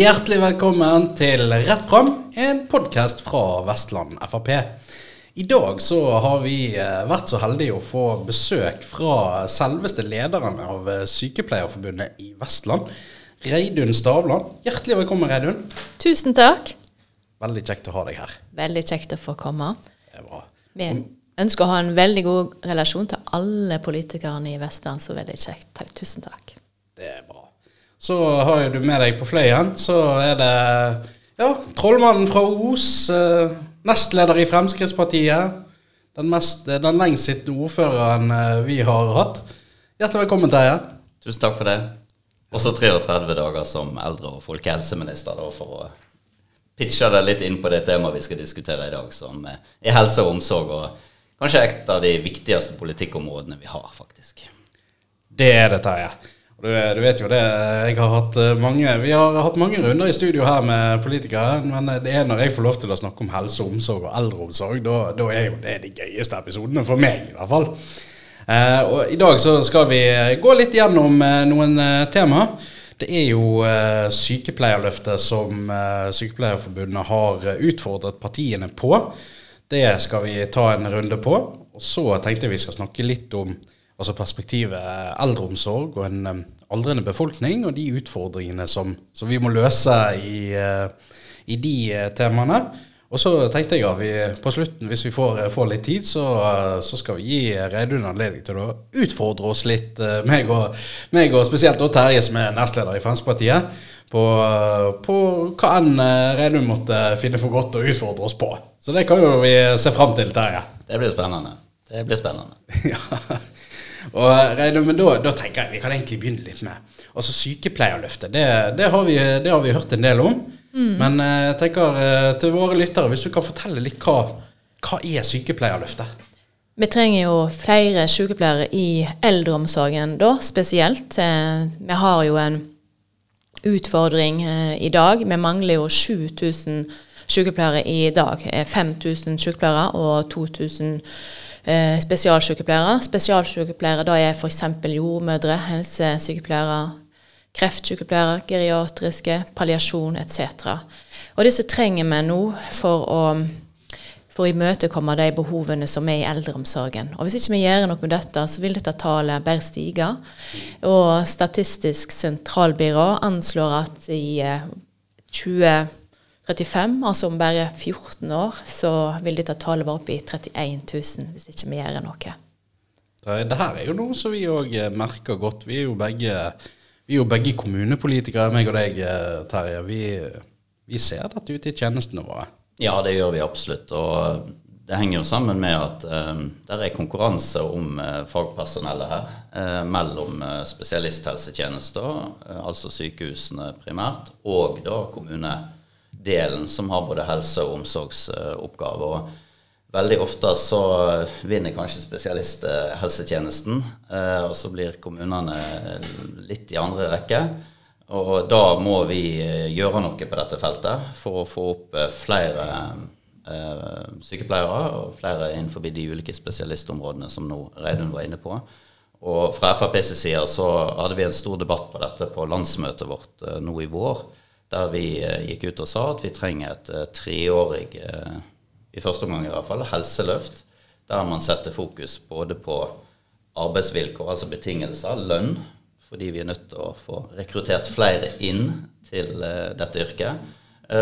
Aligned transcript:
Hjertelig 0.00 0.38
velkommen 0.40 1.10
til 1.12 1.50
Rett 1.52 1.82
fram, 1.90 2.06
en 2.32 2.60
podkast 2.72 3.18
fra 3.20 3.58
Vestland 3.66 4.14
Frp. 4.32 4.48
I 5.36 5.44
dag 5.44 5.82
så 5.84 5.98
har 6.24 6.38
vi 6.40 6.70
eh, 6.72 7.02
vært 7.10 7.28
så 7.28 7.40
heldige 7.42 7.74
å 7.76 7.82
få 7.84 8.04
besøk 8.24 8.80
fra 8.86 9.42
selveste 9.52 10.06
lederen 10.06 10.56
av 10.64 10.88
eh, 10.88 11.02
Sykepleierforbundet 11.04 12.22
i 12.24 12.30
Vestland, 12.40 12.88
Reidun 13.44 13.92
Stavland. 13.92 14.54
Hjertelig 14.64 15.02
velkommen, 15.02 15.28
Reidun. 15.28 15.60
Tusen 16.00 16.32
takk. 16.38 16.72
Veldig 17.44 17.66
kjekt 17.68 17.92
å 17.92 17.96
ha 17.98 18.06
deg 18.08 18.22
her. 18.22 18.38
Veldig 18.62 18.86
kjekt 18.94 19.12
å 19.18 19.20
få 19.20 19.36
komme. 19.44 19.74
Det 20.08 20.22
er 20.22 20.24
bra. 20.30 20.40
Vi 20.80 20.90
ønsker 21.44 21.66
å 21.66 21.74
ha 21.74 21.84
en 21.84 21.92
veldig 22.00 22.24
god 22.30 22.56
relasjon 22.72 23.12
til 23.12 23.36
alle 23.36 23.82
politikerne 23.84 24.56
i 24.56 24.58
Vestland, 24.64 25.04
så 25.04 25.18
veldig 25.20 25.36
kjekt. 25.36 25.74
Takk. 25.76 25.92
Tusen 26.00 26.24
takk. 26.24 26.56
Det 26.96 27.18
er 27.18 27.20
bra. 27.28 27.49
Så 28.00 28.16
har 28.48 28.70
du 28.72 28.78
med 28.80 29.02
deg 29.02 29.18
på 29.20 29.26
fløyen, 29.28 29.74
så 29.76 29.96
er 30.24 30.38
det 30.40 30.52
ja, 31.36 31.50
trollmannen 31.76 32.30
fra 32.30 32.40
Os, 32.48 33.10
eh, 33.12 33.52
nestleder 33.84 34.40
i 34.40 34.46
Fremskrittspartiet. 34.48 35.58
Den, 36.16 36.30
mest, 36.32 36.64
den 36.64 36.96
lengst 37.00 37.28
sittende 37.28 37.60
ordføreren 37.66 38.32
eh, 38.32 38.62
vi 38.64 38.78
har 38.88 39.12
hatt. 39.18 39.42
Hjertelig 40.00 40.24
velkommen, 40.24 40.52
Terje. 40.52 40.78
Tusen 41.20 41.44
takk 41.44 41.60
for 41.60 41.68
det. 41.68 41.76
Også 42.56 42.72
33 42.80 43.36
dager 43.36 43.68
som 43.68 43.92
eldre- 44.00 44.32
og 44.38 44.42
folkehelseminister, 44.48 45.36
da, 45.36 45.52
for 45.52 45.76
å 45.82 45.92
pitche 46.80 47.12
deg 47.12 47.28
litt 47.28 47.44
inn 47.44 47.60
på 47.60 47.68
det 47.68 47.84
temaet 47.84 48.16
vi 48.16 48.24
skal 48.24 48.40
diskutere 48.40 48.88
i 48.88 48.96
dag, 48.96 49.12
som 49.12 49.44
er 49.44 49.92
helse 49.92 50.24
og 50.24 50.38
omsorg. 50.38 50.72
Og 50.72 51.40
kanskje 51.44 51.66
et 51.68 51.92
av 51.92 52.00
de 52.00 52.16
viktigste 52.24 52.80
politikkområdene 52.80 53.60
vi 53.60 53.68
har, 53.68 53.88
faktisk. 53.92 54.46
Det 55.28 55.52
er 55.52 55.74
det, 55.76 55.84
Terje. 55.84 56.14
Du, 56.60 56.68
du, 56.68 57.00
vet 57.00 57.20
jo 57.22 57.28
det, 57.30 57.40
jeg 57.88 57.96
har 57.96 58.10
hatt 58.12 58.36
eh, 58.36 58.58
mange, 58.60 58.90
Vi 59.00 59.14
har 59.16 59.38
hatt 59.40 59.56
mange 59.56 59.78
runder 59.80 60.10
i 60.10 60.12
studio 60.12 60.44
her 60.44 60.60
med 60.60 61.00
politikere, 61.00 61.62
men 61.64 61.88
det 62.04 62.12
er 62.12 62.26
når 62.28 62.42
jeg 62.44 62.52
får 62.52 62.66
lov 62.66 62.76
til 62.82 62.92
å 62.92 62.98
snakke 63.00 63.24
om 63.24 63.30
helse, 63.32 63.64
omsorg 63.64 64.04
og 64.04 64.12
eldreomsorg, 64.18 64.82
da, 64.84 64.98
da 65.16 65.30
er 65.32 65.46
jo 65.46 65.56
det 65.62 65.78
de 65.86 65.92
gøyeste 66.02 66.36
episodene 66.36 66.84
for 66.84 67.00
meg, 67.00 67.30
i 67.30 67.38
hvert 67.38 67.48
fall. 67.54 67.70
Eh, 68.44 68.82
og 68.84 69.14
I 69.14 69.16
dag 69.20 69.40
så 69.40 69.56
skal 69.64 69.88
vi 69.88 70.02
gå 70.42 70.58
litt 70.58 70.76
gjennom 70.76 71.16
eh, 71.24 71.40
noen 71.48 71.80
eh, 71.80 72.04
temaer. 72.12 72.52
Det 73.00 73.08
er 73.08 73.26
jo 73.30 73.62
eh, 73.64 74.12
sykepleierløftet 74.12 75.22
som 75.22 75.70
eh, 75.72 76.12
Sykepleierforbundet 76.12 77.08
har 77.08 77.50
utfordret 77.56 78.20
partiene 78.20 78.68
på. 78.68 78.98
Det 79.70 79.86
skal 80.04 80.28
vi 80.28 80.36
ta 80.52 80.74
en 80.74 80.92
runde 80.92 81.16
på. 81.24 81.40
Og 81.72 81.80
så 81.80 82.04
tenkte 82.20 82.50
jeg 82.50 82.58
vi 82.58 82.64
skal 82.66 82.82
snakke 82.82 83.06
litt 83.06 83.32
om 83.38 83.54
altså 84.00 84.16
perspektivet 84.16 84.80
eldreomsorg 85.20 85.98
og 86.00 86.06
en 86.08 86.44
aldrende 86.70 87.04
befolkning, 87.04 87.64
og 87.66 87.74
de 87.76 87.88
utfordringene 87.98 88.66
som, 88.70 88.94
som 89.14 89.30
vi 89.30 89.40
må 89.42 89.50
løse 89.52 89.96
i, 90.22 90.52
uh, 90.54 91.18
i 91.50 91.58
de 91.60 91.74
uh, 91.96 92.06
temaene. 92.16 92.62
Og 93.10 93.18
så 93.18 93.32
tenkte 93.50 93.74
jeg 93.74 93.88
at 93.88 93.98
vi 93.98 94.10
på 94.38 94.52
slutten, 94.54 94.86
hvis 94.86 95.02
vi 95.08 95.10
får, 95.10 95.48
får 95.50 95.70
litt 95.72 95.82
tid, 95.88 96.06
så, 96.06 96.24
uh, 96.38 96.76
så, 96.86 96.98
skal 97.00 97.18
vi 97.18 97.26
gi 97.26 97.40
Reidun 97.72 98.06
anledning 98.06 98.44
til 98.46 98.60
å 98.62 98.68
utfordre 99.02 99.50
oss 99.50 99.64
litt, 99.66 99.98
meg 100.30 100.50
og, 100.50 100.78
meg 101.16 101.34
og 101.34 101.46
spesielt 101.48 101.82
Terje, 101.90 102.22
som 102.22 102.38
er 102.38 102.54
nestleder 102.54 102.98
i 102.98 103.02
Fremskrittspartiet, 103.02 103.88
på, 104.10 104.22
på 105.04 105.16
hva 105.58 105.76
enn 105.78 106.00
Reidun 106.38 106.66
måtte 106.66 106.98
finne 107.22 107.38
for 107.38 107.52
godt 107.54 107.78
å 107.78 107.84
utfordre 107.86 108.26
oss 108.26 108.38
på. 108.38 108.54
Så 108.82 108.94
det 108.94 109.04
kan 109.06 109.22
jo 109.22 109.36
vi 109.42 109.54
se 109.78 109.92
fram 109.94 110.16
til, 110.18 110.32
Terje. 110.34 110.62
Det 110.86 110.98
blir 110.98 111.12
spennende. 111.14 111.58
Det 111.90 112.06
blir 112.06 112.18
spennende. 112.18 112.58
ja. 112.94 113.38
Og 114.12 114.56
Reidun, 114.58 114.86
men 114.88 114.98
da, 114.98 115.16
da, 115.22 115.32
tenker 115.36 115.66
jeg 115.66 115.76
vi 115.76 115.82
kan 115.82 115.92
egentlig 115.94 116.20
begynne 116.22 116.46
litt 116.46 116.62
med 116.66 116.96
Altså 117.10 117.34
Sykepleierløftet, 117.34 118.30
det, 118.32 118.44
det, 118.78 118.88
har, 118.92 119.04
vi, 119.04 119.16
det 119.18 119.50
har 119.50 119.60
vi 119.64 119.74
hørt 119.74 119.92
en 119.92 120.04
del 120.06 120.22
om. 120.22 120.36
Mm. 120.72 120.94
Men 121.00 121.20
eh, 121.20 121.44
jeg 121.48 121.56
tenker 121.64 121.98
eh, 121.98 122.30
til 122.40 122.54
våre 122.54 122.78
lyttere, 122.78 123.10
hvis 123.10 123.24
du 123.26 123.32
kan 123.34 123.44
fortelle 123.44 123.82
litt 123.82 123.98
hva, 124.04 124.20
hva 124.86 125.00
er 125.02 125.26
Sykepleierløftet? 125.26 126.28
Vi 126.80 126.88
trenger 126.88 127.24
jo 127.26 127.34
flere 127.52 128.06
sykepleiere 128.08 128.68
i 128.72 129.02
eldreomsorgen 129.26 130.14
da, 130.22 130.36
spesielt. 130.40 131.18
Eh, 131.18 131.66
vi 131.80 131.98
har 132.04 132.22
jo 132.28 132.38
en 132.40 132.60
utfordring 133.66 134.38
i 134.80 134.88
dag. 134.88 135.20
Vi 135.20 135.36
mangler 135.36 135.82
jo 135.82 135.88
7000 135.92 136.86
sykepleiere 137.30 137.84
i 137.86 138.10
dag. 138.14 138.42
5000 138.66 139.38
sykepleiere 139.38 139.90
og 139.98 140.30
2000 140.32 141.00
eh, 141.64 142.00
spesialsykepleiere. 142.02 142.98
Spesialsykepleiere 143.06 144.06
da 144.08 144.18
er 144.18 144.34
f.eks. 144.34 144.62
jordmødre, 144.94 145.56
helsesykepleiere, 145.68 146.82
kreftsykepleiere, 147.56 148.40
geriatriske, 148.48 149.42
palliasjon 149.56 150.20
etc. 150.20 150.76
Og 151.36 151.44
disse 151.46 151.66
trenger 151.70 152.06
vi 152.06 152.22
nå 152.28 152.44
for 152.76 153.10
å 153.10 153.24
for 154.30 154.46
å 154.46 154.50
imøtekomme 154.54 155.16
de 155.18 155.26
behovene 155.34 155.88
som 155.90 156.06
er 156.08 156.22
i 156.22 156.26
eldreomsorgen. 156.30 157.16
Og 157.18 157.26
Hvis 157.26 157.40
ikke 157.40 157.56
vi 157.56 157.64
gjør 157.64 157.88
noe 157.90 157.98
med 158.00 158.12
dette, 158.14 158.44
så 158.46 158.62
vil 158.62 158.76
dette 158.76 158.94
tallet 158.94 159.44
bare 159.44 159.64
stige. 159.64 160.06
Og 160.86 161.26
Statistisk 161.28 162.14
sentralbyrå 162.14 163.08
anslår 163.26 163.74
at 163.82 164.06
i 164.14 164.38
20 165.34 165.66
eh, 165.66 165.90
35, 166.50 167.00
altså 167.06 167.30
om 167.30 167.38
bare 167.38 167.68
14 167.70 168.30
år, 168.34 168.60
så 168.66 168.92
vil 169.22 169.38
dette 169.38 169.54
tallet 169.60 169.86
være 169.86 170.02
oppe 170.02 170.14
i 170.16 170.20
31 170.20 170.82
000 170.90 171.34
hvis 171.34 171.50
ikke 171.52 171.70
vi 171.70 171.78
gjør 171.78 172.00
noe. 172.04 172.36
Det 173.20 173.58
her 173.60 173.76
er 173.76 173.84
jo 173.84 173.96
noe 173.96 174.16
som 174.16 174.32
vi 174.32 174.46
òg 174.48 174.72
eh, 174.74 174.92
merker 174.92 175.36
godt. 175.40 175.66
Vi 175.68 175.82
er 175.82 175.90
jo 175.90 175.96
begge, 175.98 176.36
vi 177.04 177.18
er 177.18 177.20
jo 177.20 177.28
begge 177.28 177.52
kommunepolitikere, 177.58 178.48
meg 178.54 178.70
og 178.70 178.78
deg, 178.78 178.96
eh, 179.04 179.42
Terje. 179.50 179.82
Vi, 179.84 180.00
vi, 180.88 180.98
ser 180.98 181.28
dette 181.28 181.52
ute 181.52 181.68
i 181.68 181.76
tjenestene 181.76 182.24
våre. 182.24 182.48
Ja, 182.80 182.96
det 183.04 183.18
gjør 183.18 183.34
vi 183.36 183.42
absolutt. 183.44 183.92
Og 183.92 184.48
det 184.88 184.98
henger 184.98 185.20
jo 185.20 185.26
sammen 185.28 185.60
med 185.60 185.76
at 185.76 186.06
um, 186.08 186.46
det 186.66 186.78
er 186.80 186.94
konkurranse 186.96 187.60
om 187.62 188.00
uh, 188.00 188.24
fagpersonellet 188.26 189.12
her. 189.12 189.28
Uh, 189.52 189.82
mellom 189.84 190.40
uh, 190.40 190.62
spesialisthelsetjenester, 190.66 192.08
altså 192.56 192.88
sykehusene 192.94 193.74
primært, 193.84 194.32
og 194.48 194.80
da 194.86 195.04
kommune 195.12 195.52
delen 196.22 196.68
som 196.68 196.90
har 196.90 197.06
både 197.06 197.24
helse- 197.28 197.64
og 197.64 197.80
omsorgsoppgaver. 197.80 199.14
Og 199.14 199.94
veldig 199.94 200.20
ofte 200.22 200.52
så 200.58 200.80
vinner 201.48 201.74
kanskje 201.76 202.04
spesialisthelsetjenesten, 202.04 203.82
eh, 204.10 204.42
og 204.46 204.56
så 204.56 204.70
blir 204.72 205.00
kommunene 205.02 205.56
litt 206.48 206.72
i 206.72 206.80
andre 206.80 207.10
rekke. 207.14 207.40
Og 208.10 208.50
da 208.50 208.64
må 208.82 209.04
vi 209.10 209.40
eh, 209.42 209.70
gjøre 209.70 210.02
noe 210.02 210.18
på 210.18 210.38
dette 210.42 210.58
feltet 210.60 211.10
for 211.18 211.42
å 211.42 211.48
få 211.48 211.70
opp 211.76 211.98
eh, 211.98 212.12
flere 212.12 212.68
sykepleiere 214.22 214.82
og 214.94 215.14
flere 215.18 215.48
innenfor 215.56 215.82
de 215.82 216.04
ulike 216.12 216.30
spesialistområdene 216.36 217.26
som 217.32 217.48
nå 217.48 217.56
Reidun 217.80 218.12
var 218.12 218.22
inne 218.22 218.36
på. 218.38 218.52
Og 219.26 219.56
fra 219.56 219.72
FrPs 219.74 220.12
side 220.20 220.42
så 220.46 220.66
hadde 221.00 221.16
vi 221.18 221.24
en 221.24 221.34
stor 221.34 221.58
debatt 221.58 221.88
på 221.90 221.98
dette 221.98 222.28
på 222.30 222.44
landsmøtet 222.46 223.08
vårt 223.10 223.42
nå 223.64 223.74
i 223.82 223.88
vår 223.90 224.22
der 224.70 224.90
vi 224.92 225.04
eh, 225.24 225.42
gikk 225.50 225.70
ut 225.70 225.82
og 225.84 225.90
sa 225.90 226.04
at 226.12 226.24
vi 226.24 226.32
trenger 226.34 226.74
et 226.74 226.90
eh, 226.94 227.06
treårig, 227.14 227.88
eh, 227.98 228.38
i 228.94 229.02
første 229.02 229.26
omgang 229.26 229.46
i 229.46 229.52
hvert 229.52 229.66
fall, 229.66 229.82
helseløft, 229.90 230.62
der 231.10 231.26
man 231.26 231.42
setter 231.42 231.74
fokus 231.74 232.18
både 232.30 232.56
på 232.58 232.78
arbeidsvilkår, 233.58 234.30
altså 234.30 234.46
betingelser, 234.50 235.18
lønn, 235.30 235.56
fordi 236.06 236.30
vi 236.34 236.42
er 236.42 236.48
nødt 236.48 236.68
til 236.70 236.82
å 236.82 236.94
få 236.98 237.24
rekruttert 237.38 237.90
flere 237.90 238.32
inn 238.42 238.70
til 239.06 239.42
dette 239.78 240.00
yrket. 240.02 240.56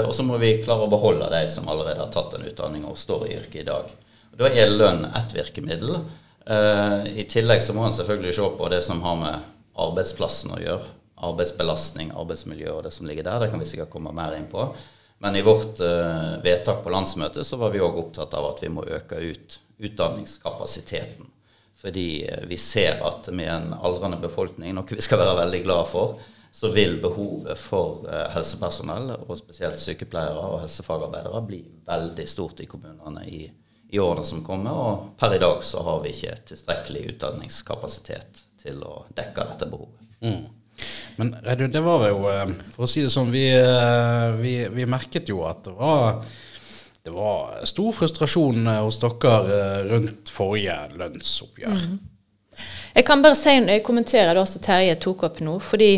Og 0.05 0.11
så 0.17 0.25
må 0.25 0.37
vi 0.41 0.59
klare 0.61 0.85
å 0.85 0.91
beholde 0.93 1.31
de 1.33 1.41
som 1.49 1.69
allerede 1.69 2.03
har 2.03 2.13
tatt 2.13 2.37
en 2.37 2.45
utdanning 2.45 2.85
og 2.89 2.97
står 3.01 3.25
i 3.25 3.35
yrket 3.39 3.63
i 3.63 3.67
dag. 3.69 3.93
Da 4.37 4.51
er 4.53 4.73
lønn 4.73 5.07
ett 5.09 5.33
virkemiddel. 5.37 5.95
I 7.09 7.25
tillegg 7.29 7.65
så 7.65 7.77
må 7.77 7.87
man 7.87 7.97
selvfølgelig 7.97 8.37
se 8.37 8.51
på 8.61 8.69
det 8.73 8.83
som 8.85 9.01
har 9.05 9.17
med 9.21 9.49
arbeidsplassen 9.81 10.57
å 10.57 10.61
gjøre 10.61 10.98
arbeidsbelastning, 11.27 12.13
arbeidsmiljø 12.15 12.77
og 12.77 12.85
det 12.87 12.93
som 12.95 13.09
ligger 13.09 13.27
der. 13.27 13.43
Det 13.43 13.51
kan 13.53 13.63
vi 13.63 13.69
sikkert 13.71 13.91
komme 13.93 14.15
mer 14.15 14.37
inn 14.39 14.47
på. 14.51 14.69
Men 15.19 15.37
i 15.37 15.43
vårt 15.43 15.81
uh, 15.81 16.39
vedtak 16.43 16.85
på 16.85 16.93
landsmøtet 16.95 17.47
så 17.47 17.59
var 17.59 17.73
vi 17.75 17.83
òg 17.83 17.97
opptatt 17.99 18.35
av 18.39 18.53
at 18.53 18.63
vi 18.63 18.71
må 18.71 18.87
øke 18.87 19.19
ut 19.19 19.59
utdanningskapasiteten. 19.79 21.27
Fordi 21.79 22.09
uh, 22.27 22.45
vi 22.47 22.57
ser 22.59 23.03
at 23.07 23.27
med 23.35 23.51
en 23.51 23.73
aldrende 23.75 24.21
befolkning, 24.23 24.75
noe 24.75 24.99
vi 24.99 25.03
skal 25.03 25.23
være 25.23 25.41
veldig 25.41 25.63
glad 25.67 25.91
for, 25.91 26.19
så 26.55 26.71
vil 26.75 26.97
behovet 27.03 27.59
for 27.61 28.07
uh, 28.07 28.29
helsepersonell, 28.35 29.11
og 29.27 29.39
spesielt 29.39 29.83
sykepleiere 29.83 30.39
og 30.39 30.63
helsefagarbeidere, 30.63 31.43
bli 31.47 31.65
veldig 31.87 32.29
stort 32.31 32.63
i 32.63 32.69
kommunene 32.71 33.27
i, 33.27 33.43
i 33.91 33.99
årene 34.03 34.27
som 34.27 34.45
kommer. 34.47 34.79
Og 34.79 35.11
per 35.19 35.35
i 35.35 35.43
dag 35.43 35.67
så 35.67 35.83
har 35.87 35.99
vi 36.07 36.15
ikke 36.15 36.39
tilstrekkelig 36.53 37.09
utdanningskapasitet 37.15 38.45
til 38.63 38.87
å 38.87 39.03
dekke 39.19 39.51
dette 39.51 39.71
behovet. 39.71 40.07
Mm. 40.23 40.47
Men 41.19 41.33
det 41.43 41.83
var 41.83 42.05
jo, 42.09 42.21
eh, 42.31 42.53
for 42.75 42.87
å 42.87 42.91
si 42.91 43.03
det 43.03 43.11
sånn, 43.11 43.33
vi, 43.35 43.49
eh, 43.51 44.29
vi, 44.39 44.55
vi 44.71 44.87
merket 44.87 45.31
jo 45.33 45.43
at 45.49 45.65
det 45.67 45.75
var, 45.75 46.21
det 47.03 47.15
var 47.15 47.59
stor 47.67 47.97
frustrasjon 47.97 48.67
eh, 48.67 48.85
hos 48.87 49.01
dere 49.03 49.63
rundt 49.91 50.31
forrige 50.31 50.79
lønnsoppgjør. 50.95 51.83
Mm. 51.89 51.99
Jeg 52.95 53.07
kan 53.07 53.23
bare 53.23 53.39
si, 53.39 53.55
jeg 53.55 53.85
kommenterer 53.87 54.35
det 54.35 54.43
også 54.43 54.61
Terje 54.63 54.99
tok 55.03 55.27
opp 55.29 55.41
nå. 55.45 55.59
fordi 55.63 55.93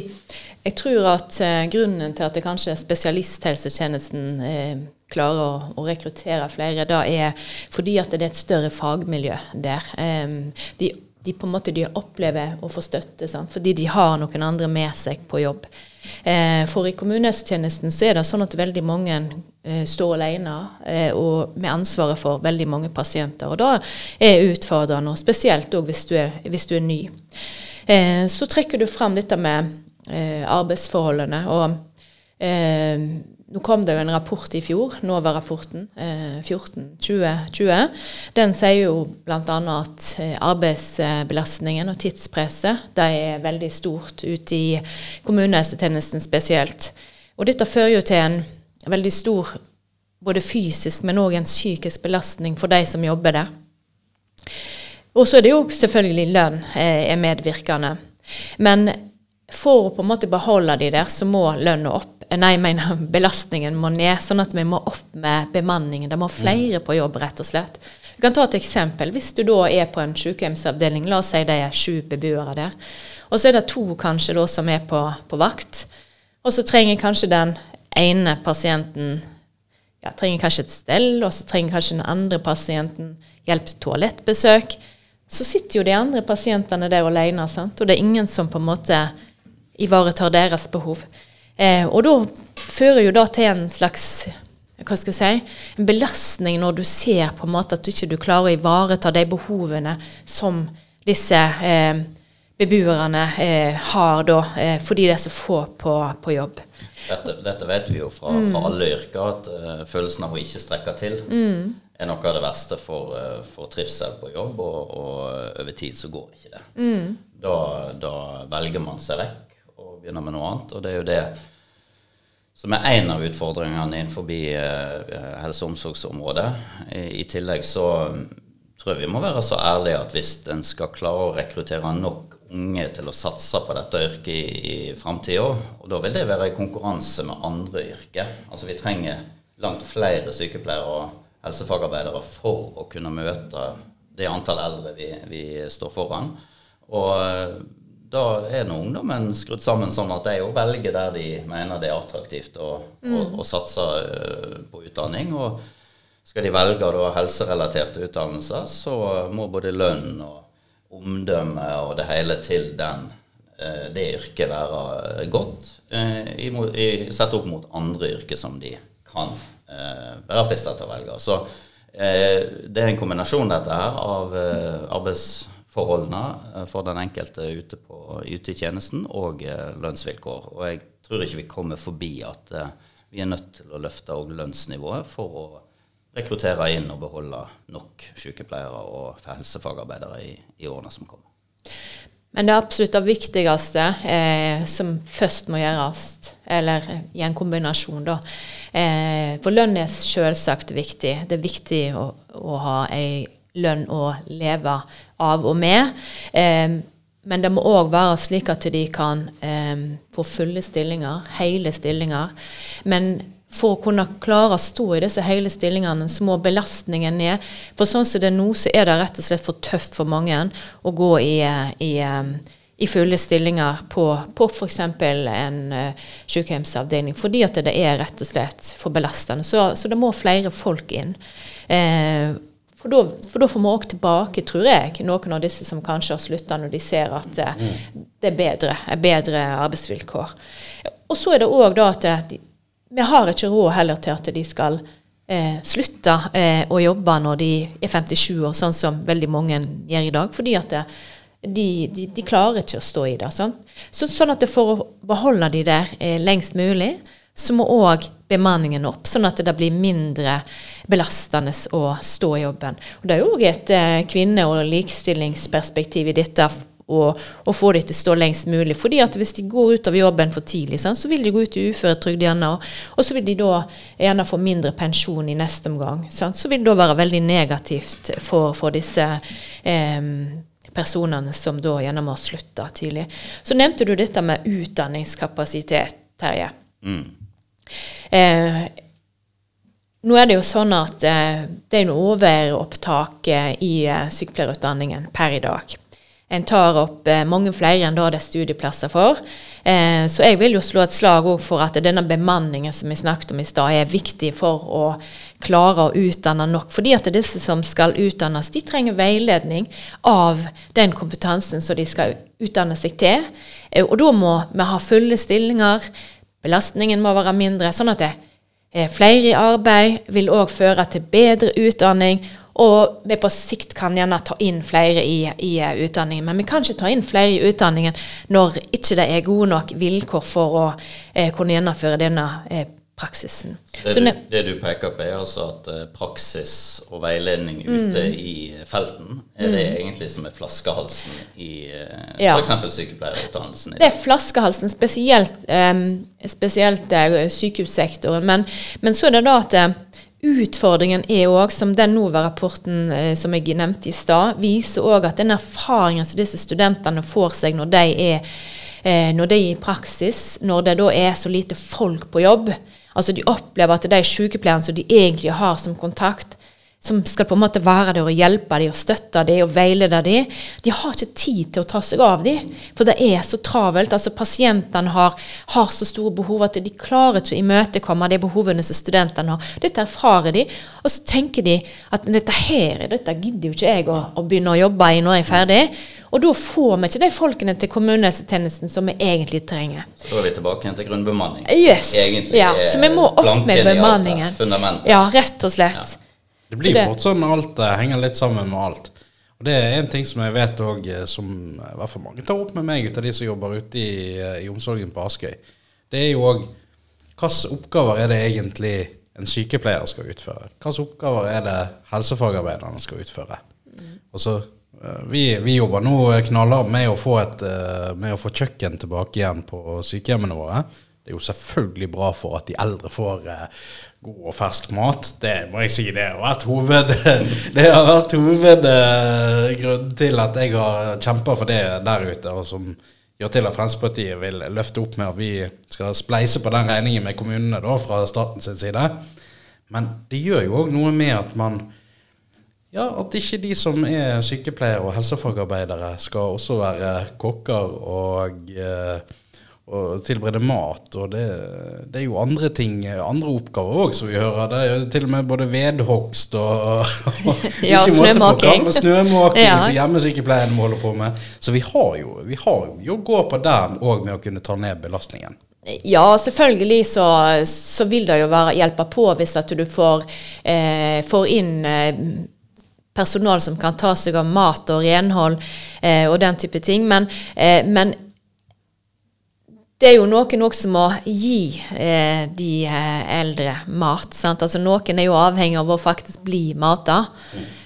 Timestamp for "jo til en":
47.96-48.38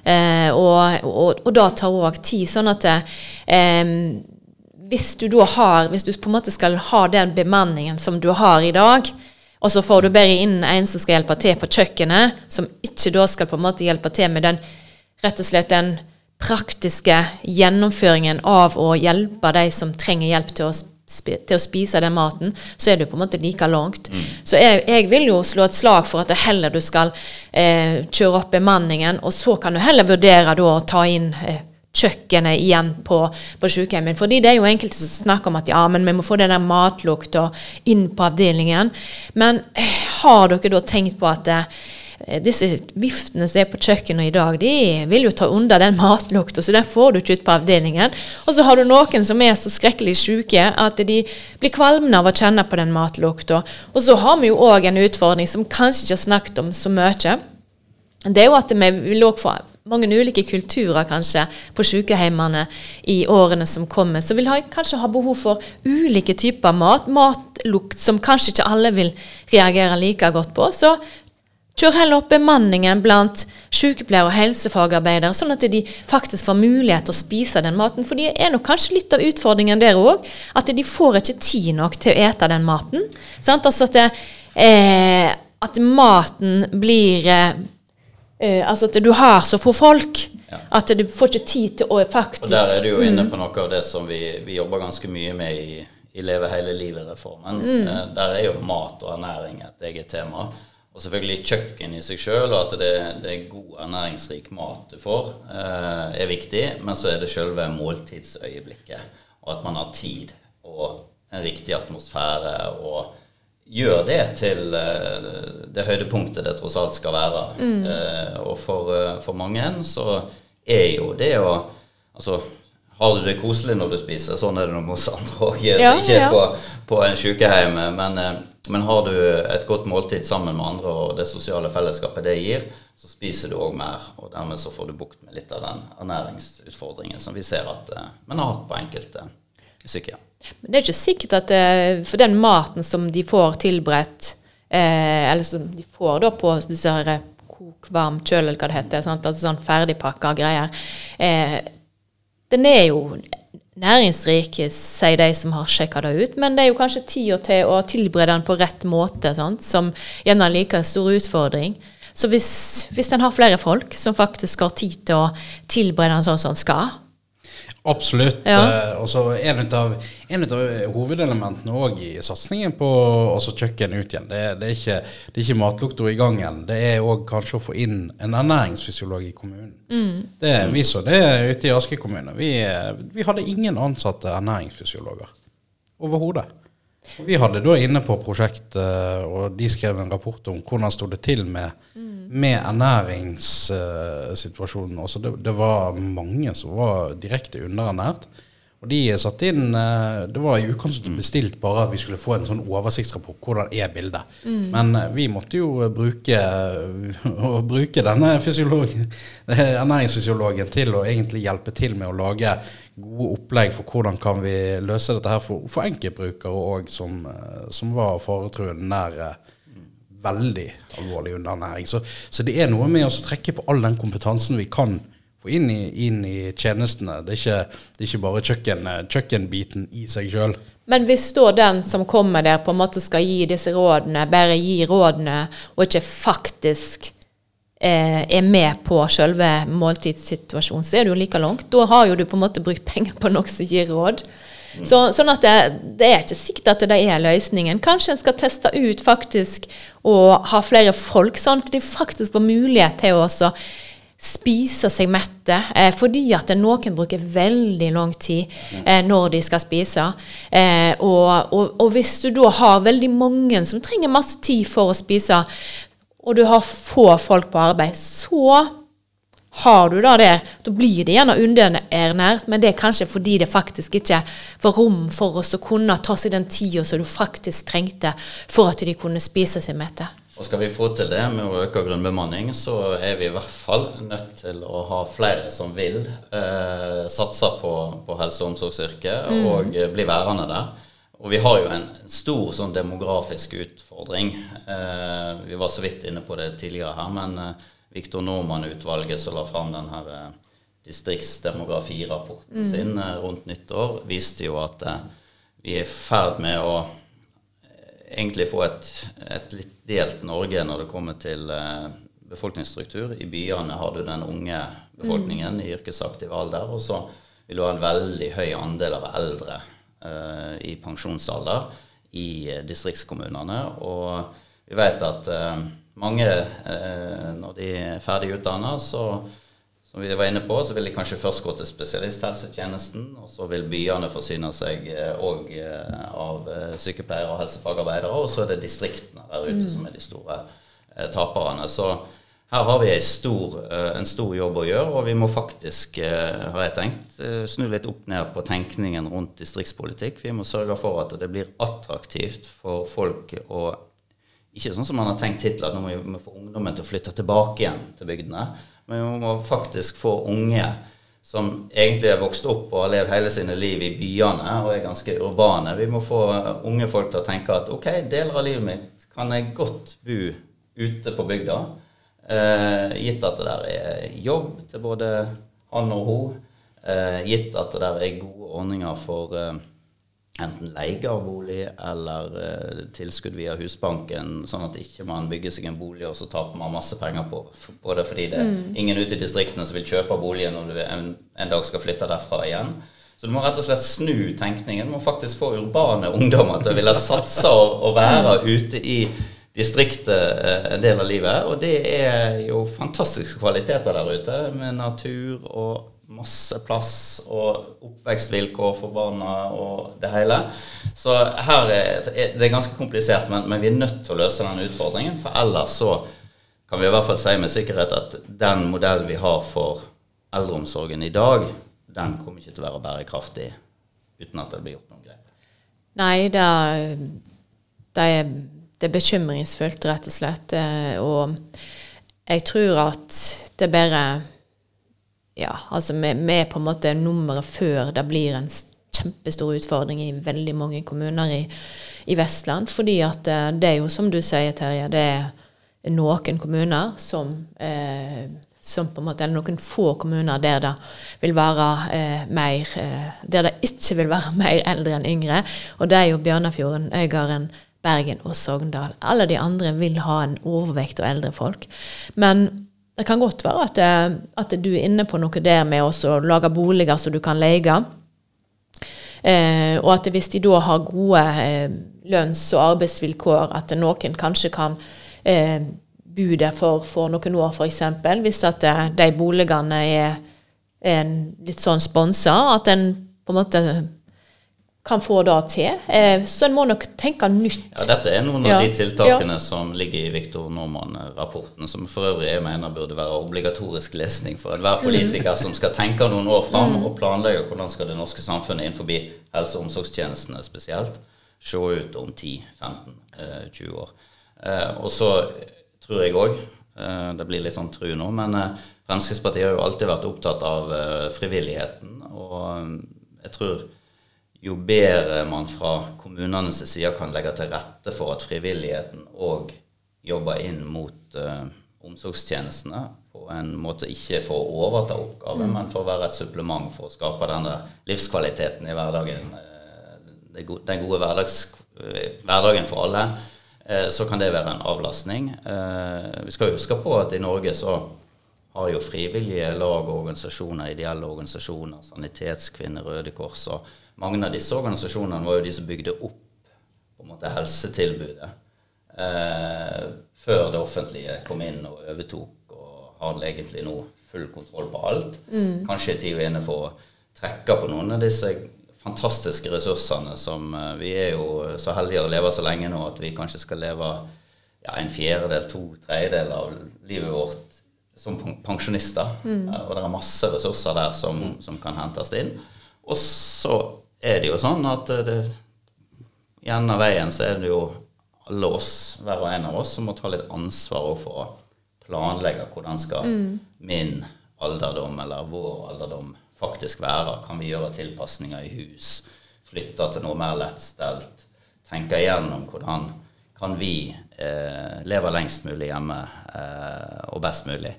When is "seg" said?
102.07-102.21, 230.11-230.31, 254.91-255.09, 276.19-276.35, 279.63-279.79, 334.51-334.89, 385.55-385.69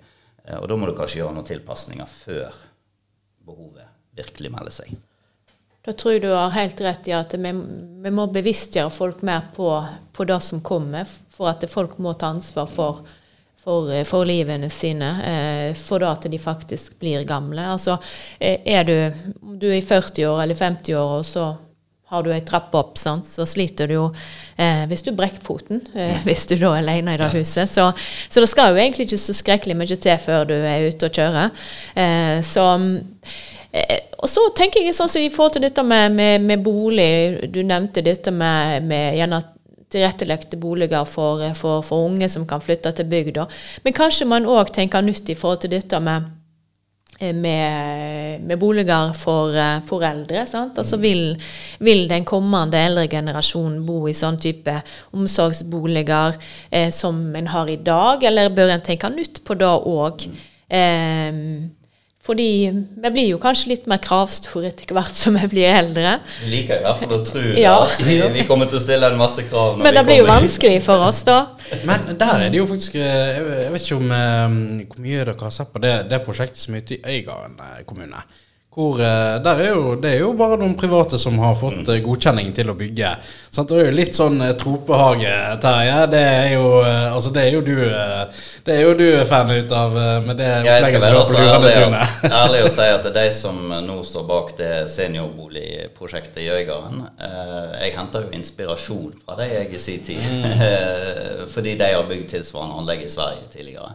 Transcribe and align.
Eh, 0.45 0.57
og 0.59 0.69
da 0.69 0.77
må 0.77 0.89
du 0.89 0.95
kanskje 0.97 1.21
gjøre 1.23 1.37
noen 1.37 1.49
tilpasninger 1.49 2.09
før 2.09 2.63
behovet 3.45 3.89
virkelig 4.15 4.51
melder 4.53 4.73
seg. 4.73 4.93
Da 5.85 5.93
tror 5.93 6.15
jeg 6.15 6.23
du 6.23 6.31
har 6.33 6.53
helt 6.55 6.79
rett 6.81 7.07
i 7.11 7.13
at 7.13 7.35
vi, 7.37 7.51
vi 8.01 8.13
må 8.13 8.25
bevisstgjøre 8.33 8.93
folk 8.93 9.21
mer 9.27 9.51
på, 9.53 9.69
på, 10.17 10.25
det 10.25 10.39
som 10.41 10.63
kommer, 10.65 11.05
for 11.05 11.51
at 11.51 11.65
folk 11.69 11.99
må 12.01 12.15
ta 12.17 12.31
ansvar 12.33 12.71
for, 12.71 13.03
for, 13.61 13.91
for 14.09 14.25
livene 14.25 14.71
sine. 14.73 15.11
Eh, 15.29 15.77
for 15.77 16.01
da 16.01 16.15
at 16.15 16.25
de 16.31 16.41
faktisk 16.41 16.97
blir 17.01 17.27
gamle. 17.29 17.67
Altså, 17.75 17.99
eh, 18.39 18.65
er 18.65 18.89
du, 18.89 18.97
du 19.61 19.69
er 19.69 19.77
i 19.77 19.85
40 19.85 20.25
år 20.31 20.43
eller 20.47 20.57
50 20.57 20.97
år, 20.97 21.15
og 21.19 21.29
så 21.29 21.51
har 22.09 22.25
du 22.25 22.33
ei 22.33 22.41
trappe 22.45 22.77
opp, 22.81 22.97
sant? 23.01 23.29
så 23.29 23.45
sliter 23.49 23.89
du 23.89 23.97
jo 23.99 24.03
eh, 24.57 24.85
hvis 24.89 25.05
du 25.05 25.13
brekker 25.13 25.45
foten, 25.45 25.85
eh, 25.93 26.17
hvis 26.25 26.49
du 26.49 26.57
da 26.57 26.71
er 26.73 26.81
alene 26.81 27.13
i 27.13 27.21
det 27.21 27.33
huset. 27.37 27.69
Så, 27.69 27.91
så, 28.25 28.41
det 28.41 28.49
skal 28.49 28.73
jo 28.73 28.81
egentlig 28.81 29.05
ikke 29.05 29.21
så 29.21 29.37
skrekkelig 29.37 29.77
mye 29.77 29.97
til 30.01 30.21
før 30.21 30.49
du 30.49 30.57
er 30.57 30.89
ute 30.89 31.11
og 31.11 31.19
kjører. 31.21 31.67
Eh, 31.93 32.39
så 32.45 32.71
Eh, 33.75 33.97
og 34.17 34.29
så 34.31 34.45
tenker 34.55 34.85
jeg 34.85 34.95
sånn 34.95 35.11
så 35.11 35.21
i 35.21 35.31
forhold 35.33 35.57
til 35.57 35.65
dette 35.65 35.83
med, 35.83 36.13
med, 36.15 36.41
med 36.41 36.63
bolig, 36.63 37.49
du 37.51 37.61
nevnte 37.67 38.03
dette 38.05 38.31
med, 38.31 38.85
med 38.87 39.17
tilrettelagte 39.95 40.57
boliger 40.57 41.05
for, 41.05 41.43
for, 41.55 41.83
for, 41.85 42.07
unge 42.09 42.29
som 42.29 42.47
kan 42.47 42.63
flytte 42.63 42.91
til 42.95 43.07
bygda. 43.09 43.45
Men 43.83 43.95
kanskje 43.95 44.27
man 44.29 44.47
òg 44.49 44.73
tenker 44.75 45.05
nytt 45.05 45.29
i 45.29 45.37
forhold 45.37 45.63
til 45.63 45.75
dette 45.75 45.99
med, 46.03 46.25
eh, 47.19 47.35
med, 47.35 48.43
med 48.49 48.59
boliger 48.59 49.13
for 49.17 49.55
eh, 49.55 49.77
foreldre. 49.87 50.45
Sant? 50.49 50.81
Altså 50.81 50.99
vil, 51.01 51.35
vil, 51.79 52.07
den 52.11 52.27
kommende 52.27 52.81
eldre 52.81 53.07
generasjonen 53.11 53.85
bo 53.87 54.03
i 54.09 54.17
sånn 54.17 54.41
type 54.41 54.79
omsorgsboliger 55.15 56.35
eh, 56.71 56.91
som 56.91 57.21
en 57.35 57.53
har 57.53 57.71
i 57.71 57.79
dag, 57.79 58.23
eller 58.23 58.53
bør 58.53 58.75
en 58.75 58.85
tenke 58.85 59.11
nytt 59.13 59.43
på 59.45 59.57
det 59.61 59.71
òg? 59.95 60.27
Eh, 60.65 61.43
fordi 62.25 62.71
vi 62.73 63.09
blir 63.13 63.27
jo 63.29 63.37
kanskje 63.41 63.69
litt 63.75 63.83
mer 63.89 63.99
kravstore 64.01 64.71
etter 64.71 64.95
hvert 64.97 65.13
som 65.13 65.35
vi 65.37 65.45
blir 65.51 65.69
eldre. 65.69 66.15
Vi 66.41 66.49
liker 66.55 66.79
i 66.79 66.85
hvert 66.87 67.03
fall 67.03 67.13
å 67.13 67.19
tro 67.27 67.43
ja. 67.53 67.75
at 67.85 68.01
vi 68.37 68.45
kommer 68.49 68.69
til 68.71 68.79
å 68.79 68.81
stille 68.81 69.11
en 69.13 69.19
masse 69.19 69.45
krav. 69.45 69.77
Men 69.77 69.93
det 69.93 70.05
blir 70.07 70.23
jo 70.23 70.29
vanskelig 70.29 70.79
for 70.87 71.05
oss, 71.05 71.21
da. 71.27 71.37
Men 71.89 72.17
der 72.17 72.47
er 72.47 72.49
det 72.49 72.61
jo 72.61 72.65
faktisk 72.69 72.97
eh, 72.97 73.37
Jeg 73.37 73.71
vet 73.73 73.85
ikke 73.85 73.99
om 73.99 74.09
um, 74.09 74.57
hvor 74.89 75.05
mye 75.05 75.21
dere 75.21 75.37
har 75.43 75.53
sett 75.53 75.71
på 75.73 75.81
det, 75.85 75.93
det 76.09 76.21
prosjektet 76.25 76.61
som 76.63 76.73
er 76.73 76.85
ute 76.85 76.97
i 76.97 77.19
Øygarden 77.19 77.61
eh, 77.61 77.79
kommune. 77.85 78.25
Hvor, 78.75 78.99
eh, 78.99 79.39
er 79.39 79.69
jo, 79.69 79.95
det 79.95 80.09
er 80.11 80.19
jo 80.19 80.33
bare 80.35 80.57
noen 80.59 80.73
private 80.75 81.15
som 81.21 81.37
har 81.39 81.53
fått 81.55 81.87
eh, 81.87 82.01
godkjenning 82.03 82.49
til 82.57 82.67
å 82.73 82.75
bygge. 82.75 83.11
Sant? 83.55 83.69
Det 83.71 83.77
er 83.79 83.87
jo 83.87 83.93
litt 83.95 84.17
sånn 84.17 84.35
eh, 84.43 84.51
tropehage, 84.59 85.35
Terje. 85.63 85.99
Det 86.11 86.23
er 86.31 86.49
jo 86.57 86.65
Altså, 86.83 87.31
det 87.31 87.45
er 87.45 87.53
jo 87.55 87.61
du 87.63 87.75
Det 88.65 88.73
er 88.75 88.81
jo 88.83 88.93
du 88.99 89.05
fan 89.29 89.51
ut 89.53 89.71
av 89.71 89.95
med 90.25 90.35
det 90.41 90.49
Ja, 90.65 90.75
opplegget 90.75 91.01
som 91.01 91.07
være 91.07 91.19
var 91.21 91.25
på 91.25 91.31
så 91.31 91.37
ærlig, 91.39 91.53
Lurenetunet. 91.53 92.17
og- 92.25 92.35
ærlig 92.41 92.63
å 92.65 92.71
si 92.75 92.87
at 92.89 93.03
det 93.05 93.11
er 93.13 93.17
de 93.29 93.31
som 93.37 93.61
nå 93.87 93.95
står 94.03 94.27
bak 94.27 94.51
det 94.57 94.71
seniorboligprosjektet 94.91 96.41
i 96.43 96.49
Øygarden 96.57 97.05
Jeg 97.81 97.95
henter 97.95 98.25
jo 98.27 98.35
inspirasjon 98.35 99.13
fra 99.23 99.37
det 99.39 99.49
jeg 99.53 99.73
i 99.73 99.77
sin 99.77 100.03
tid. 100.03 100.21
Eh, 100.65 101.45
fordi 101.51 101.75
de 101.77 101.87
har 101.93 102.03
bygd 102.09 102.29
tilsvarende 102.31 102.77
anlegg 102.79 103.03
i 103.05 103.09
Sverige 103.11 103.47
tidligere. 103.53 103.93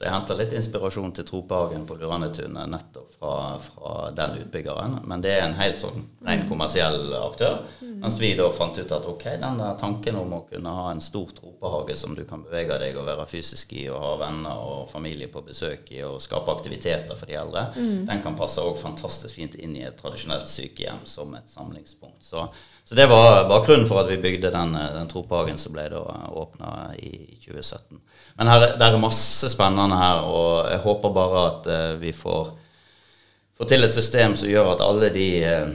Så 0.00 0.06
jeg 0.06 0.14
henter 0.14 0.38
litt 0.38 0.54
inspirasjon 0.56 1.10
til 1.12 1.26
Tropehagen 1.28 1.82
på 1.84 1.92
Luranetunet 2.00 2.70
nettopp 2.72 3.10
fra, 3.18 3.32
fra 3.60 3.90
den 4.16 4.38
utbyggeren. 4.40 4.94
Men 5.04 5.20
det 5.20 5.34
er 5.34 5.42
en 5.44 5.58
helt 5.58 5.82
sånn 5.82 6.06
ren 6.24 6.46
kommersiell 6.48 7.12
aktør. 7.18 7.58
Mens 7.84 8.16
vi 8.16 8.30
da 8.38 8.46
fant 8.48 8.80
ut 8.80 8.94
at 8.96 9.08
ok, 9.10 9.26
den 9.42 9.60
der 9.60 9.76
tanken 9.76 10.16
om 10.16 10.32
å 10.38 10.40
kunne 10.48 10.72
ha 10.72 10.86
en 10.94 11.04
stor 11.04 11.34
tropehage 11.36 11.98
som 12.00 12.16
du 12.16 12.22
kan 12.24 12.40
bevege 12.46 12.78
deg 12.80 12.96
og 12.96 13.10
være 13.10 13.28
fysisk 13.28 13.74
i, 13.76 13.90
og 13.92 14.00
ha 14.00 14.14
venner 14.22 14.64
og 14.70 14.88
familie 14.88 15.28
på 15.28 15.44
besøk 15.44 15.92
i, 15.92 16.00
og 16.08 16.16
skape 16.24 16.56
aktiviteter 16.56 17.12
for 17.12 17.28
de 17.28 17.36
eldre, 17.36 17.66
den 17.76 18.24
kan 18.24 18.40
passe 18.40 18.64
også 18.64 18.86
fantastisk 18.86 19.36
fint 19.36 19.60
inn 19.60 19.76
i 19.76 19.84
et 19.84 20.00
tradisjonelt 20.00 20.48
sykehjem 20.48 21.04
som 21.04 21.36
et 21.36 21.52
samlingspunkt. 21.52 22.24
Så, 22.24 22.48
så 22.90 22.96
det 22.98 23.06
var 23.06 23.44
bakgrunnen 23.46 23.84
for 23.86 24.00
at 24.00 24.08
vi 24.10 24.16
bygde 24.18 24.50
den, 24.50 24.72
den 24.74 25.06
tropehagen 25.06 25.58
som 25.62 25.70
ble 25.70 25.84
da 25.92 26.00
åpna 26.34 26.88
i 26.98 27.36
2017. 27.38 28.00
Men 28.34 28.50
her, 28.50 28.64
det 28.80 28.82
er 28.82 28.96
masse 28.98 29.46
spennende 29.52 29.94
her, 29.94 30.24
og 30.26 30.72
jeg 30.72 30.80
håper 30.82 31.12
bare 31.14 31.44
at 31.52 31.68
eh, 31.70 31.92
vi 32.00 32.10
får, 32.10 32.50
får 33.54 33.70
til 33.70 33.86
et 33.86 33.94
system 33.94 34.34
som 34.34 34.50
gjør 34.50 34.72
at 34.72 34.82
alle 34.82 35.12
de 35.14 35.28
eh, 35.38 35.70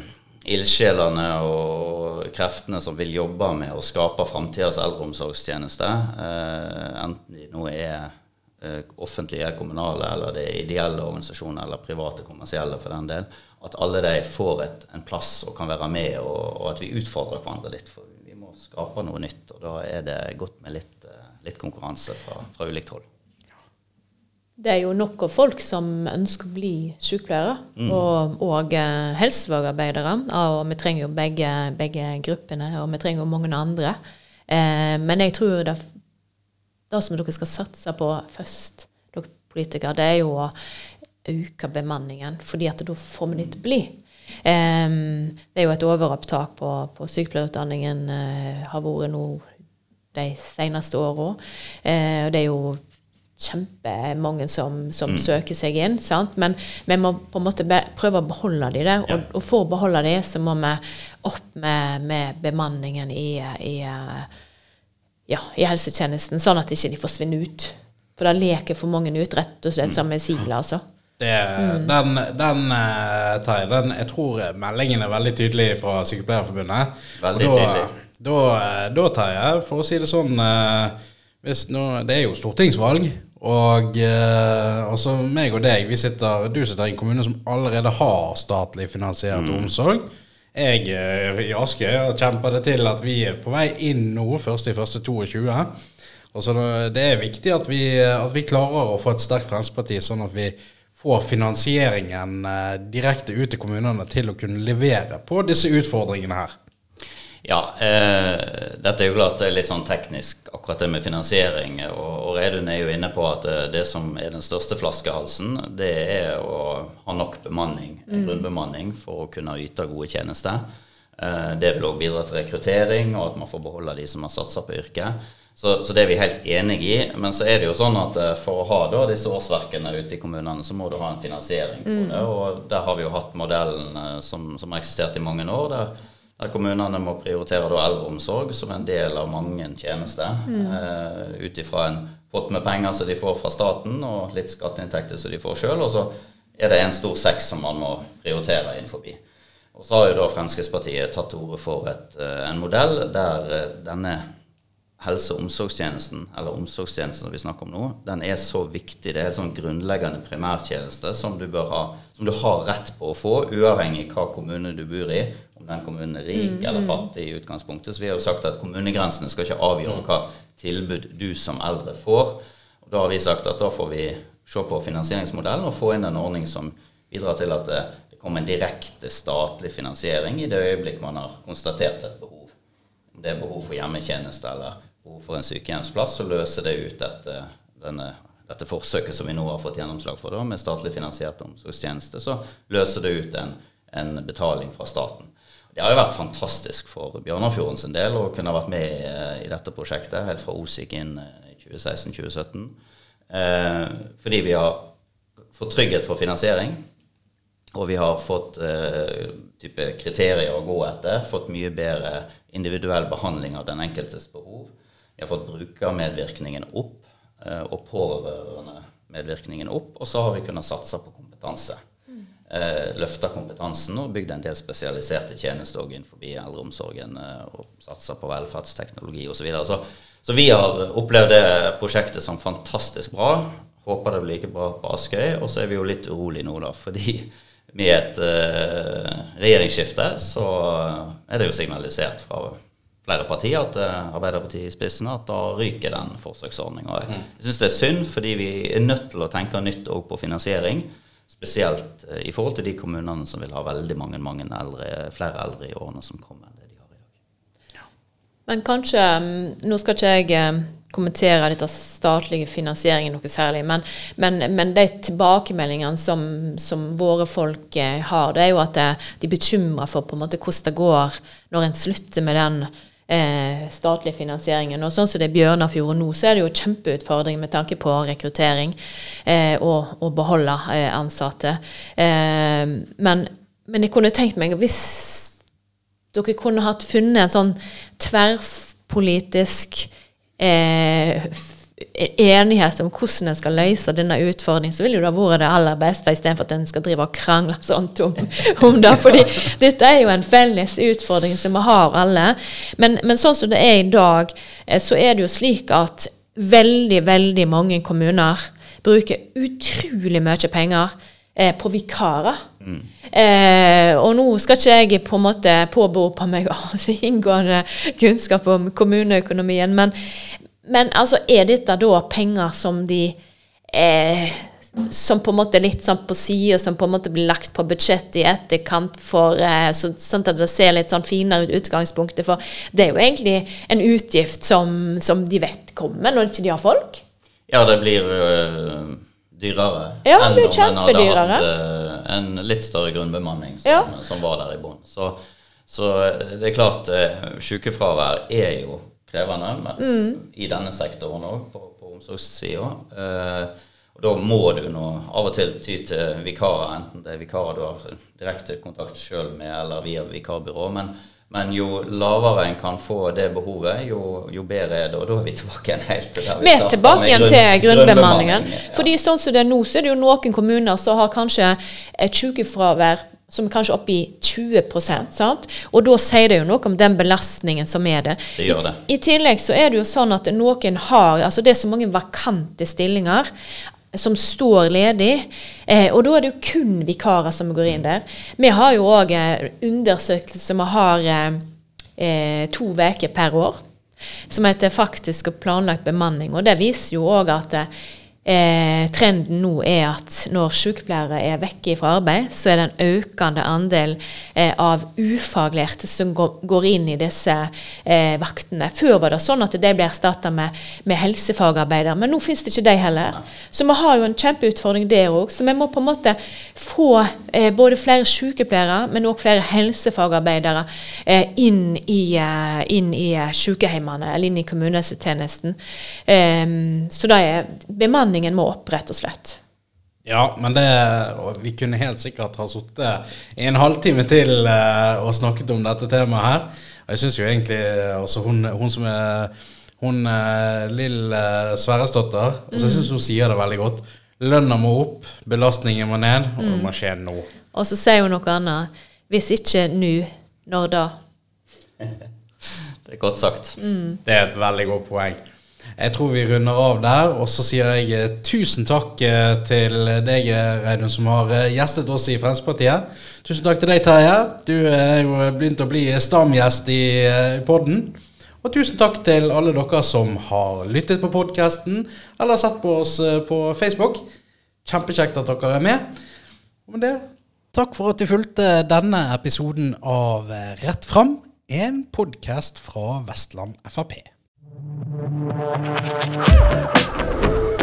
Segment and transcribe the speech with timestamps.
[0.58, 5.88] ildsjelene og kreftene som vil jobbe med å skape framtidas eldreomsorgstjeneste,
[6.20, 8.10] eh, enten de nå er
[8.60, 13.32] eh, offentlige, kommunale, eller det er ideelle organisasjoner, eller private, kommersielle for den del,
[13.66, 16.94] at alle de får et, en plass og kan være med, og, og at vi
[17.00, 17.90] utfordrer hverandre litt.
[17.90, 21.60] For vi må skape noe nytt, og da er det godt med litt, eh, litt
[21.62, 23.08] konkurranse fra, fra ulikt hold.
[24.56, 27.58] Det er jo nok av folk som ønsker å bli sykepleiere
[27.92, 30.14] og, og eh, helsefagarbeidere.
[30.32, 33.98] Og vi trenger jo begge, begge gruppene, og vi trenger jo mange andre.
[34.48, 35.76] Eh, men jeg tror det,
[36.94, 40.48] det som dere skal satse på først, dere politikere, det er jo å
[41.32, 43.82] øke bemanningen, fordi at da får vi de til å bli.
[44.46, 49.26] Um, det er jo et overopptak på, på sykepleierutdanningen, uh, har vært nå
[50.16, 51.34] de seneste åra.
[51.86, 52.76] Uh, og det er jo
[53.36, 55.98] kjempemange som, som søker seg inn.
[56.00, 56.38] Sant?
[56.40, 56.56] Men
[56.88, 57.66] vi må på en måte
[58.00, 59.04] prøve å beholde de der.
[59.04, 60.72] Og, og for å beholde de, så må vi
[61.28, 63.28] opp med, med bemanningen i,
[63.60, 64.44] i, eh,
[65.36, 67.68] ja, i helsetjenesten, sånn at de ikke forsvinner ut.
[68.16, 70.80] For da leker for mange ut, rett og slett som med sigler, altså.
[71.18, 71.36] Det,
[71.88, 77.06] Den, den, eh, Terje, den, jeg tror meldingen er veldig tydelig fra Sykepleierforbundet.
[77.24, 77.86] Veldig Og da, tydelig.
[78.28, 81.14] Da, eh, da, Terje, for å si det sånn eh,
[81.46, 83.08] hvis nå, Det er jo stortingsvalg.
[83.46, 83.98] Og
[84.90, 88.88] også meg og deg, vi sitter, du sitter i en kommune som allerede har statlig
[88.90, 90.08] finansiert omsorg.
[90.56, 94.72] Jeg i Askøy har kjempa det til at vi er på vei inn nå, først
[94.72, 95.46] i første 22.
[96.34, 96.56] Og så
[96.96, 100.34] Det er viktig at vi, at vi klarer å få et sterkt Fremskrittsparti, sånn at
[100.34, 100.50] vi
[101.06, 106.56] får finansieringen eh, direkte ut til kommunene til å kunne levere på disse utfordringene her.
[107.46, 108.32] Ja, eh,
[108.82, 111.78] dette er jo klart det er litt sånn teknisk, akkurat det med finansiering.
[111.92, 115.60] Og, og Reidun er jo inne på at det, det som er den største flaskehalsen,
[115.78, 116.58] det er å
[117.06, 118.26] ha nok bemanning, mm.
[118.26, 120.66] grunnbemanning, for å kunne yte gode tjenester.
[121.22, 124.34] Eh, det vil òg bidra til rekruttering, og at man får beholde de som har
[124.34, 125.30] satsa på yrket.
[125.56, 126.96] Så, så det er vi helt enig i.
[127.16, 130.18] Men så er det jo sånn at eh, for å ha da disse årsverkene ute
[130.18, 132.20] i kommunene, så må du ha en finansiering på det.
[132.28, 135.70] Og der har vi jo hatt modellen eh, som, som har eksistert i mange år.
[135.72, 135.96] der
[136.36, 140.36] der kommunene må prioritere da eldreomsorg som en del av mange tjenester.
[140.52, 145.16] Eh, Ut ifra en pott med penger som de får fra staten, og litt skatteinntekter
[145.16, 145.80] som de får sjøl.
[145.86, 146.04] Og så
[146.60, 149.08] er det en stor sekk som man må prioritere innenfor.
[149.80, 153.72] Og så har jo da Fremskrittspartiet tatt til orde for et, eh, en modell der
[153.88, 154.18] denne
[155.04, 159.14] helse- og omsorgstjenesten, eller omsorgstjenesten vi snakker om nå, den er så viktig.
[159.14, 161.82] Det er en sånn grunnleggende primærtjeneste som du, ha,
[162.16, 165.26] som du har rett på å få, uavhengig hva kommune du bor i.
[165.56, 167.96] Om den kommunen er rik eller fattig i utgangspunktet.
[167.96, 170.20] Så vi har jo sagt at kommunegrensene skal ikke avgjøre hva
[170.62, 172.34] tilbud du som eldre får.
[172.86, 174.08] Og da har vi sagt at da får vi
[174.46, 176.70] se på finansieringsmodellen og få inn en ordning som
[177.10, 177.82] bidrar til at det,
[178.12, 182.45] det kommer en direkte statlig finansiering i det øyeblikk man har konstatert et behov.
[183.16, 186.98] Om det er behov for hjemmetjeneste eller behov for en sykehjemsplass, så løser det ut
[187.00, 187.38] dette,
[187.84, 188.10] denne,
[188.50, 192.20] dette forsøket som vi nå har fått gjennomslag for, da, med statlig finansiert omsorgstjeneste.
[192.22, 192.40] Så
[192.74, 193.56] løser det ut en,
[193.96, 195.32] en betaling fra staten.
[195.76, 199.08] Det har jo vært fantastisk for Bjørnafjorden sin del å kunne ha vært med i,
[199.44, 202.68] i dette prosjektet helt fra OSIK inn eh, i 2016-2017.
[203.28, 203.82] Eh,
[204.24, 204.78] fordi vi har
[205.56, 206.72] fått trygghet for finansiering.
[207.76, 209.28] Og vi har fått eh,
[209.60, 211.20] type kriterier å gå etter.
[211.28, 212.24] Fått mye bedre
[212.56, 214.70] individuell behandling av den enkeltes behov.
[215.16, 217.06] Vi har fått brukermedvirkningen opp,
[217.46, 219.96] eh, og pårørendemedvirkningen opp.
[220.00, 221.78] Og så har vi kunnet satse på kompetanse.
[222.50, 227.18] Eh, Løfta kompetansen og bygd en del spesialiserte tjenester også innenfor eldreomsorgen.
[227.18, 229.40] Eh, og satsa på velferdsteknologi osv.
[229.40, 229.66] Så, videre.
[229.66, 229.84] så
[230.22, 233.52] Så vi har opplevd det prosjektet som fantastisk bra.
[233.86, 235.42] Håper det blir like bra på Askøy.
[235.42, 237.32] Og så er vi jo litt urolig nå, da, fordi
[237.76, 239.10] med et uh,
[239.42, 240.46] regjeringsskifte så
[241.28, 242.48] er det jo signalisert fra
[243.06, 247.02] flere partier, at uh, Arbeiderpartiet i spissen, at da ryker den forsøksordninga.
[247.10, 250.22] Jeg syns det er synd, fordi vi er nødt til å tenke nytt òg på
[250.24, 250.86] finansiering.
[251.28, 255.44] Spesielt uh, i forhold til de kommunene som vil ha veldig mange, mange eldre, flere
[255.44, 257.92] eldre i årene som kommer enn det de har i dag.
[258.54, 260.64] Men kanskje mm, Nå skal ikke jeg
[260.96, 263.66] kommentere dette statlige finansieringen noe særlig.
[263.68, 263.84] Men,
[264.22, 266.26] men, men de tilbakemeldingene som,
[266.62, 270.18] som, våre folk eh, har, det er jo at eh, de er bekymra for på
[270.18, 271.24] en måte hvordan det går
[271.56, 272.62] når en slutter med den
[273.08, 274.84] eh, statlige finansieringen.
[274.84, 277.94] Og sånn som det er Bjørnafjord nå, så er det jo kjempeutfordring med tanke på
[278.10, 278.76] rekruttering
[279.26, 281.58] eh, og å beholde eh, ansatte.
[281.96, 283.28] Eh, men,
[283.68, 284.80] men, jeg kunne tenkt meg hvis
[286.16, 287.54] dere kunne hatt funnet en sånn
[288.00, 289.86] tverrpolitisk
[290.38, 291.28] eh,
[292.18, 296.12] enighet om hvordan en skal løse denne utfordringen, så ville det vært det aller beste,
[296.12, 298.16] istedenfor at en skal drive og krangle sånn om,
[298.68, 298.94] om det.
[299.04, 299.24] fordi
[299.62, 302.28] dette er jo en felles utfordring som vi har alle.
[302.82, 306.10] Men, men sånn som det er i dag, eh, så er det jo slik at
[306.36, 308.40] veldig, veldig mange kommuner
[308.86, 310.94] bruker utrolig mye penger
[311.36, 312.40] eh, på vikarer.
[312.66, 312.82] Mm.
[313.12, 316.50] Eh, og nå skal ikke jeg på en måte påberope meg
[317.10, 317.62] inngående
[318.00, 319.94] kunnskap om kommuneøkonomien, men,
[320.72, 323.06] men altså, er dette da penger som de
[323.76, 324.28] eh,
[324.92, 327.54] som på en måte er litt sånn på sida, som på en måte blir lagt
[327.56, 331.56] på budsjettet i etterkant, for, eh, så, sånn at det ser litt sånn finere ut
[331.62, 332.26] utgangspunktet.
[332.28, 332.44] For
[332.76, 333.38] det er jo egentlig
[333.72, 337.00] en utgift som, som de vet kommer, når ikke de har folk.
[337.54, 338.96] Ja, det blir øh
[339.46, 344.04] dyrere ja, enn om en hadde hatt uh, en litt større grunnbemanning som, ja.
[344.06, 344.84] som var der i bunnen.
[344.86, 345.14] Så,
[345.66, 350.12] så, eh, det er klart, uh, sykefravær er jo krevende men, mm.
[350.34, 352.74] i denne sektoren òg, på, på omsorgssida.
[352.98, 357.22] Uh, og da må du nå av og til ty til vikarer, enten det er
[357.22, 360.70] vikarer du har direkte kontakt sjøl med, eller via vikarbyrå.
[360.76, 360.92] men
[361.34, 365.00] men jo lavere en kan få det behovet, jo, jo bedre er det.
[365.00, 367.64] Og da er vi tilbake igjen helt til der vi, vi er tilbake igjen til
[367.66, 368.46] grunnbemanningen.
[368.52, 368.62] Ja.
[368.78, 371.52] Fordi sånn som det er nå, så er det jo noen kommuner som har kanskje
[372.06, 373.04] et sykefravær
[373.36, 375.48] som kanskje er oppe i 20% sant?
[375.74, 378.18] Og da sier det jo noe om den belastningen som er det.
[378.38, 378.76] det, gjør det.
[378.86, 381.72] I, I, tillegg så er det jo sånn at noen har altså Det er så
[381.72, 383.34] mange vakante stillinger
[383.98, 385.30] som står ledig.
[385.66, 388.06] Eh, og da er det jo kun vikarer som går inn der.
[388.38, 391.38] Vi har jo òg eh, undersøkelser vi har eh,
[391.98, 393.56] eh to uker per år,
[394.30, 396.34] som heter faktisk og planlagt bemanning.
[396.36, 397.86] Og det viser jo òg at eh,
[398.26, 402.96] Eh, trenden nå er at når sykepleiere er vekke fra arbeid, så er det en
[402.96, 403.92] økende andel
[404.34, 407.36] eh, av ufaglærte som går, går, inn i disse
[407.84, 408.72] eh, vaktene.
[408.74, 410.58] Før var det sånn at de ble erstatta med,
[410.90, 413.20] med, helsefagarbeidere, men nå finnes det ikke de heller.
[413.54, 415.30] Så vi har jo en kjempeutfordring der òg.
[415.30, 416.16] Så vi må på en måte
[416.58, 416.90] få
[417.30, 420.66] eh, både flere sykepleiere, men òg flere helsefagarbeidere
[421.06, 425.56] eh, inn i, eh, inn i sykehjemmene eller inn i kommunehelsetjenesten.
[426.96, 429.40] så da er bemanning bemanningen må opp, rett og slett.
[430.06, 430.64] Ja, men det
[431.42, 436.26] Vi kunne helt sikkert ha sittet en halvtime til uh, og snakket om dette temaet
[436.26, 436.42] her.
[436.86, 437.60] Og jeg syns jo egentlig
[437.96, 439.34] altså hun, hun som er
[439.82, 441.12] hun uh, Lill
[441.58, 443.82] Sverresdotter altså, Jeg syns hun sier det veldig godt.
[444.22, 447.18] Lønna må opp, belastningen må ned, og det må skje nå.
[447.52, 448.86] Og så sier hun noe annet.
[449.12, 449.96] Hvis ikke nå,
[450.48, 450.88] når da?
[452.86, 453.58] det er godt sagt.
[453.60, 453.98] Mm.
[454.06, 455.18] Det er et veldig godt poeng.
[455.76, 457.14] Jeg tror vi runder av der.
[457.20, 459.76] Og så sier jeg eh, tusen takk eh, til
[460.08, 460.30] deg,
[460.64, 463.02] Reidun, som har eh, gjestet oss i Fremskrittspartiet.
[463.28, 464.16] Tusen takk til deg, Terje.
[464.48, 466.84] Du er jo begynt å bli stamgjest i
[467.48, 467.90] podden.
[468.46, 471.82] Og tusen takk til alle dere som har lyttet på podkasten
[472.22, 473.98] eller sett på oss på Facebook.
[474.70, 476.02] Kjempekjekt at dere er med.
[476.70, 476.96] Og med det,
[477.58, 480.30] takk for at du fulgte denne episoden av
[480.62, 481.18] Rett fram,
[481.50, 484.15] en podkast fra Vestland Frp.
[484.98, 486.90] Thank
[487.50, 487.55] you.